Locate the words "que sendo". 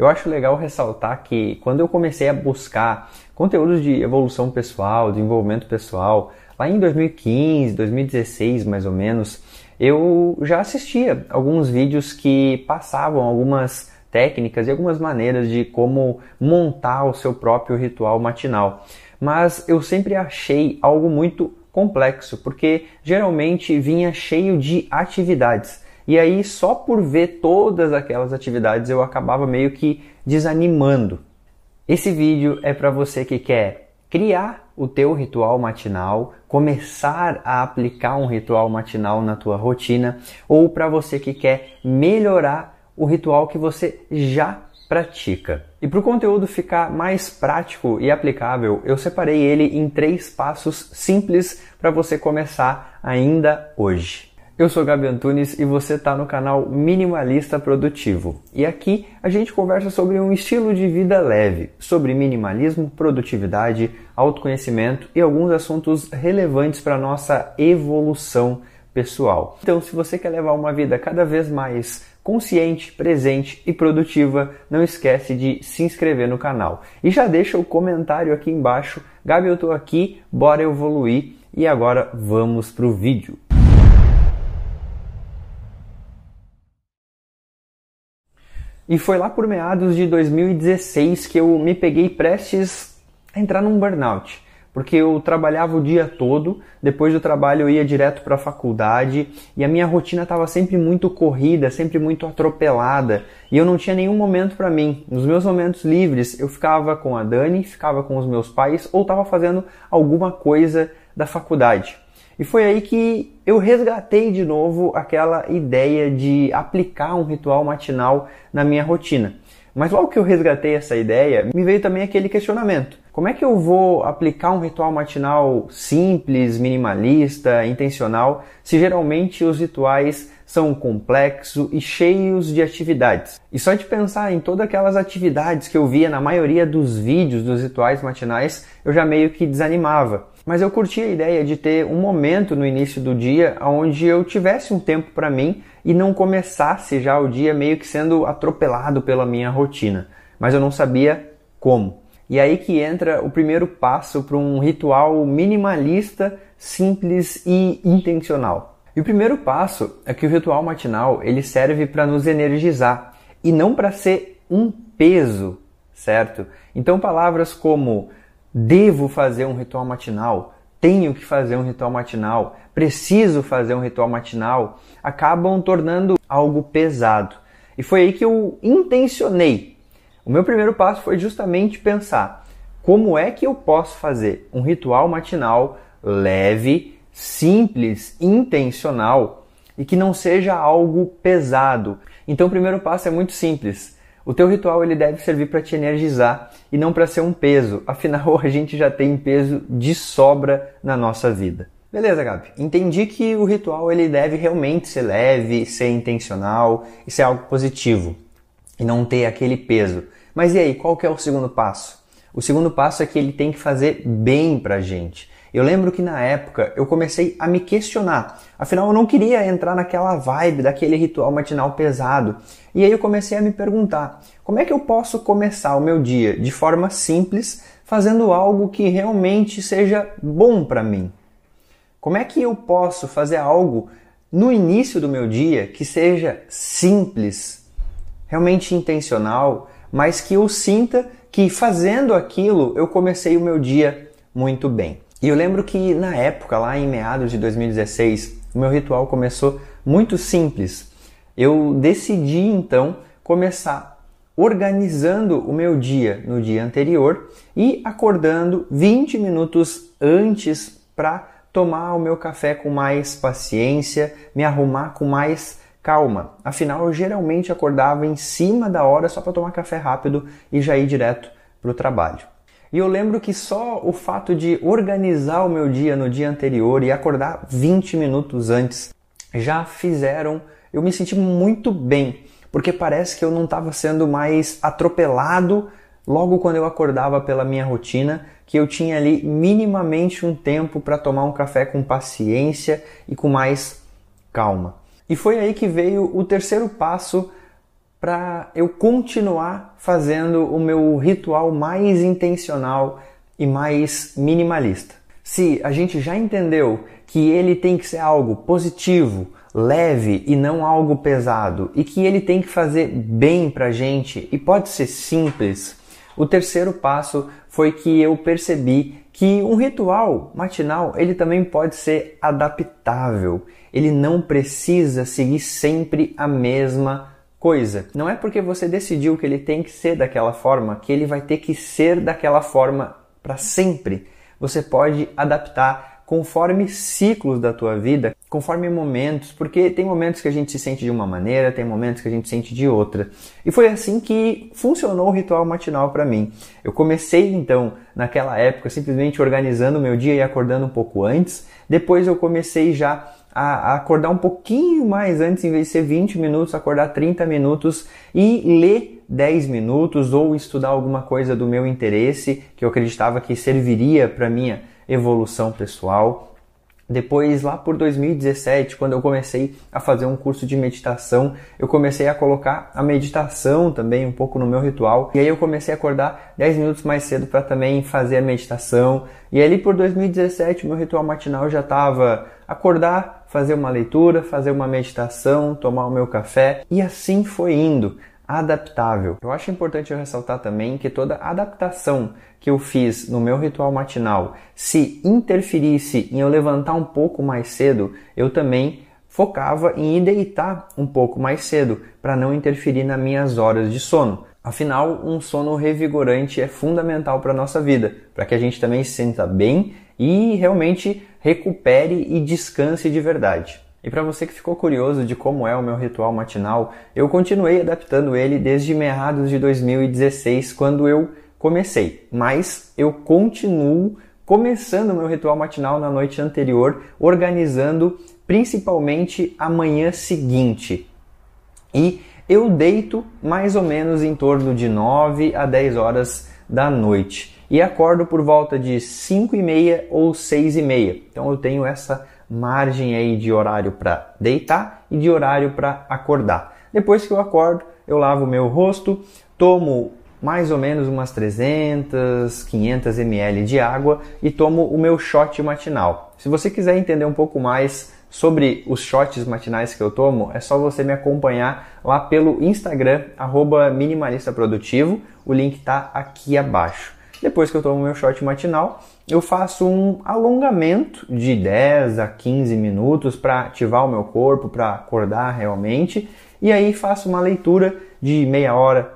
147.76-148.26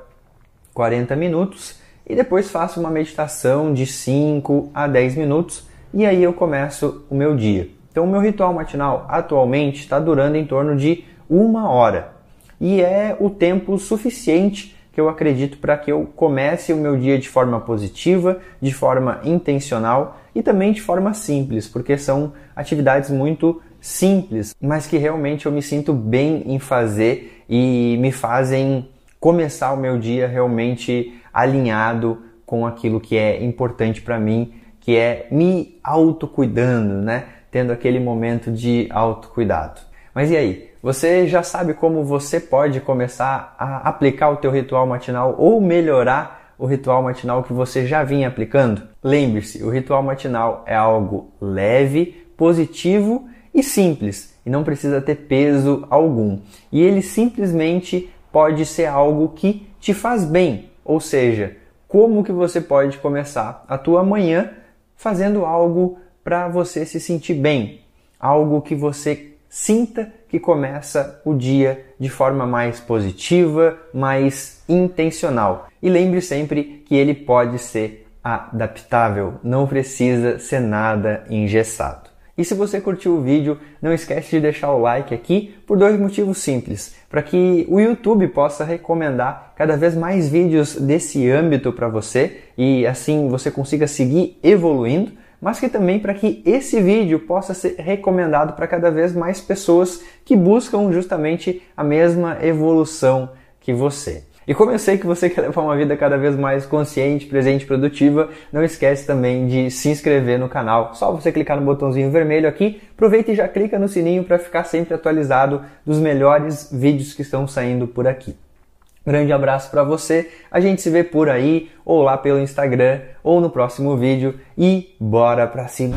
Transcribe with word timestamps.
40 0.73 1.15
minutos, 1.15 1.79
e 2.07 2.15
depois 2.15 2.51
faço 2.51 2.81
uma 2.81 2.91
meditação 2.91 3.75
de 3.75 3.87
5 3.87 4.71
a 4.75 4.87
10 4.87 5.17
minutos, 5.17 5.69
e 5.93 6.07
aí 6.07 6.23
eu 6.23 6.33
começo 6.33 7.05
o 7.11 7.15
meu 7.15 7.37
dia. 7.37 7.69
Então, 7.91 8.05
o 8.05 8.09
meu 8.09 8.21
ritual 8.21 8.53
matinal 8.53 9.07
atualmente 9.09 9.81
está 9.81 10.01
durando 10.01 10.37
em 10.37 10.47
torno 10.47 10.75
de 10.75 11.05
uma 11.29 11.69
hora, 11.69 12.13
e 12.59 12.81
é 12.81 13.15
o 13.21 13.29
tempo 13.29 13.79
suficiente 13.79 14.75
que 14.95 15.01
eu 15.01 15.09
acredito 15.09 15.59
para 15.59 15.77
que 15.77 15.91
eu 15.91 16.09
comece 16.15 16.73
o 16.73 16.77
meu 16.77 16.97
dia 16.97 17.19
de 17.19 17.29
forma 17.29 17.61
positiva, 17.61 18.39
de 18.61 18.73
forma 18.73 19.21
intencional 19.25 20.21
e 20.33 20.43
também 20.43 20.73
de 20.73 20.81
forma 20.81 21.13
simples, 21.13 21.67
porque 21.67 21.99
são 21.99 22.33
atividades 22.55 23.11
muito 23.11 23.61
simples, 23.81 24.55
mas 24.61 24.87
que 24.87 24.97
realmente 24.97 25.47
eu 25.47 25.53
me 25.53 25.61
sinto 25.61 25.93
bem 25.93 26.45
em 26.47 26.59
fazer 26.61 27.45
e 27.49 27.97
me 28.01 28.13
fazem 28.13 28.89
começar 29.19 29.73
o 29.73 29.77
meu 29.77 29.99
dia 29.99 30.29
realmente 30.29 31.21
alinhado 31.33 32.23
com 32.47 32.65
aquilo 32.65 33.01
que 33.01 33.17
é 33.17 33.43
importante 33.43 34.01
para 34.01 34.19
mim, 34.19 34.55
que 34.81 34.97
é 34.97 35.27
me 35.31 35.79
autocuidando, 35.83 36.95
né? 37.03 37.25
Tendo 37.51 37.73
aquele 37.73 37.99
momento 37.99 38.53
de 38.53 38.87
autocuidado. 38.91 39.81
Mas 40.15 40.31
e 40.31 40.37
aí? 40.37 40.71
Você 40.83 41.27
já 41.27 41.43
sabe 41.43 41.75
como 41.75 42.05
você 42.05 42.39
pode 42.39 42.81
começar 42.81 43.55
a 43.59 43.89
aplicar 43.89 44.31
o 44.31 44.37
teu 44.37 44.51
ritual 44.51 44.87
matinal 44.87 45.35
ou 45.39 45.61
melhorar 45.61 46.55
o 46.59 46.67
ritual 46.67 47.03
matinal 47.03 47.43
que 47.43 47.53
você 47.53 47.87
já 47.87 48.05
vinha 48.05 48.29
aplicando? 48.29 48.83
Lembre-se, 49.03 49.63
o 49.65 49.71
ritual 49.71 50.03
matinal 50.03 50.63
é 50.67 50.75
algo 50.75 51.33
leve, 51.41 52.27
positivo 52.37 53.29
e 53.53 53.63
simples 53.63 54.35
e 54.45 54.51
não 54.51 54.63
precisa 54.63 55.01
ter 55.01 55.17
peso 55.17 55.87
algum. 55.91 56.39
E 56.71 56.81
ele 56.81 57.03
simplesmente 57.03 58.11
pode 58.31 58.67
ser 58.67 58.87
algo 58.87 59.31
que 59.31 59.67
te 59.81 59.95
faz 59.95 60.25
bem, 60.25 60.71
ou 60.85 61.01
seja, 61.01 61.57
como 61.89 62.25
que 62.25 62.33
você 62.33 62.61
pode 62.61 62.99
começar 62.99 63.65
a 63.69 63.79
tua 63.79 64.03
manhã 64.03 64.51
fazendo 64.97 65.45
algo 65.45 65.99
para 66.23 66.49
você 66.49 66.85
se 66.85 67.01
sentir 67.01 67.35
bem, 67.35 67.81
algo 68.19 68.61
que 68.61 68.75
você 68.75 69.34
sinta 69.55 70.13
que 70.29 70.41
começa 70.41 71.21
o 71.25 71.33
dia 71.33 71.87
de 71.97 72.09
forma 72.09 72.45
mais 72.45 72.81
positiva, 72.81 73.79
mais 73.95 74.61
intencional. 74.69 75.69
E 75.81 75.89
lembre 75.89 76.21
sempre 76.21 76.83
que 76.85 76.97
ele 76.97 77.15
pode 77.15 77.61
ser 77.61 78.05
adaptável, 78.23 79.35
não 79.45 79.65
precisa 79.65 80.41
ser 80.41 80.59
nada 80.59 81.23
engessado. 81.31 82.11
E 82.37 82.45
se 82.45 82.53
você 82.53 82.81
curtiu 82.81 83.13
o 83.15 83.23
vídeo, 83.23 83.57
não 83.81 83.93
esquece 83.93 84.31
de 84.33 84.41
deixar 84.41 84.73
o 84.73 84.81
like 84.81 85.15
aqui 85.15 85.55
por 85.65 85.79
dois 85.79 85.97
motivos 86.01 86.39
simples. 86.39 86.97
Para 87.09 87.23
que 87.23 87.65
o 87.69 87.79
YouTube 87.79 88.27
possa 88.27 88.65
recomendar 88.65 89.53
cada 89.55 89.77
vez 89.77 89.95
mais 89.95 90.29
vídeos 90.29 90.75
desse 90.75 91.31
âmbito 91.31 91.73
para 91.73 91.87
você 91.87 92.41
e 92.59 92.85
assim 92.89 93.29
você 93.29 93.53
consiga 93.53 93.87
seguir 93.87 94.37
evoluindo, 94.43 95.13
mas 95.45 95.61
que 95.61 95.69
também 95.69 95.99
para 95.99 96.15
que 96.15 96.43
esse 96.47 96.81
vídeo 96.81 97.21
possa 97.21 97.53
ser 97.53 97.75
recomendado 97.77 98.55
para 98.55 98.67
cada 98.67 98.91
vez 98.91 99.15
mais 99.15 99.43
pessoas 99.43 100.03
que 100.25 100.35
buscam 100.35 100.91
justamente 100.91 101.63
a 101.77 101.85
mesma 101.85 102.39
evolução 102.41 103.29
que 103.61 103.71
você. 103.71 104.25
E 104.49 104.55
como 104.55 104.71
eu 104.71 104.79
sei 104.79 104.97
que 104.97 105.07
você 105.07 105.29
quer 105.31 105.43
levar 105.43 105.61
uma 105.61 105.77
vida 105.77 105.95
cada 105.99 106.17
vez 106.17 106.35
mais 106.35 106.65
consciente, 106.65 107.27
presente 107.27 107.65
e 107.65 107.67
produtiva, 107.67 108.31
não 108.51 108.65
esquece 108.65 109.07
também 109.07 109.47
de 109.47 109.71
se 109.71 109.91
inscrever 109.91 110.39
no 110.39 110.49
canal. 110.49 110.95
Só 110.95 111.13
você 111.13 111.31
clicar 111.31 111.59
no 111.59 111.67
botãozinho 111.67 112.11
vermelho 112.11 112.49
aqui, 112.49 112.81
aproveita 112.95 113.31
e 113.31 113.35
já 113.35 113.47
clica 113.47 113.79
no 113.79 113.87
sininho 113.87 114.25
para 114.25 114.39
ficar 114.39 114.65
sempre 114.65 114.95
atualizado 114.95 115.61
dos 115.85 115.99
melhores 115.99 116.71
vídeos 116.73 117.13
que 117.13 117.21
estão 117.21 117.47
saindo 117.47 117.87
por 117.87 118.09
aqui. 118.09 118.35
Grande 119.07 119.33
abraço 119.33 119.71
para 119.71 119.85
você. 119.85 120.31
A 120.51 120.61
gente 120.61 120.81
se 120.81 120.89
vê 120.89 121.05
por 121.05 121.29
aí, 121.29 121.71
ou 121.85 122.03
lá 122.03 122.17
pelo 122.17 122.41
Instagram, 122.41 123.01
ou 123.23 123.41
no 123.41 123.51
próximo 123.51 123.97
vídeo 123.97 124.41
e 124.57 124.97
bora 124.99 125.47
pra 125.47 125.69
cima. 125.69 125.97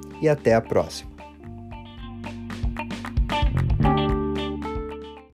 e 0.21 0.29
até 0.29 0.53
a 0.53 0.61
próxima. 0.61 1.10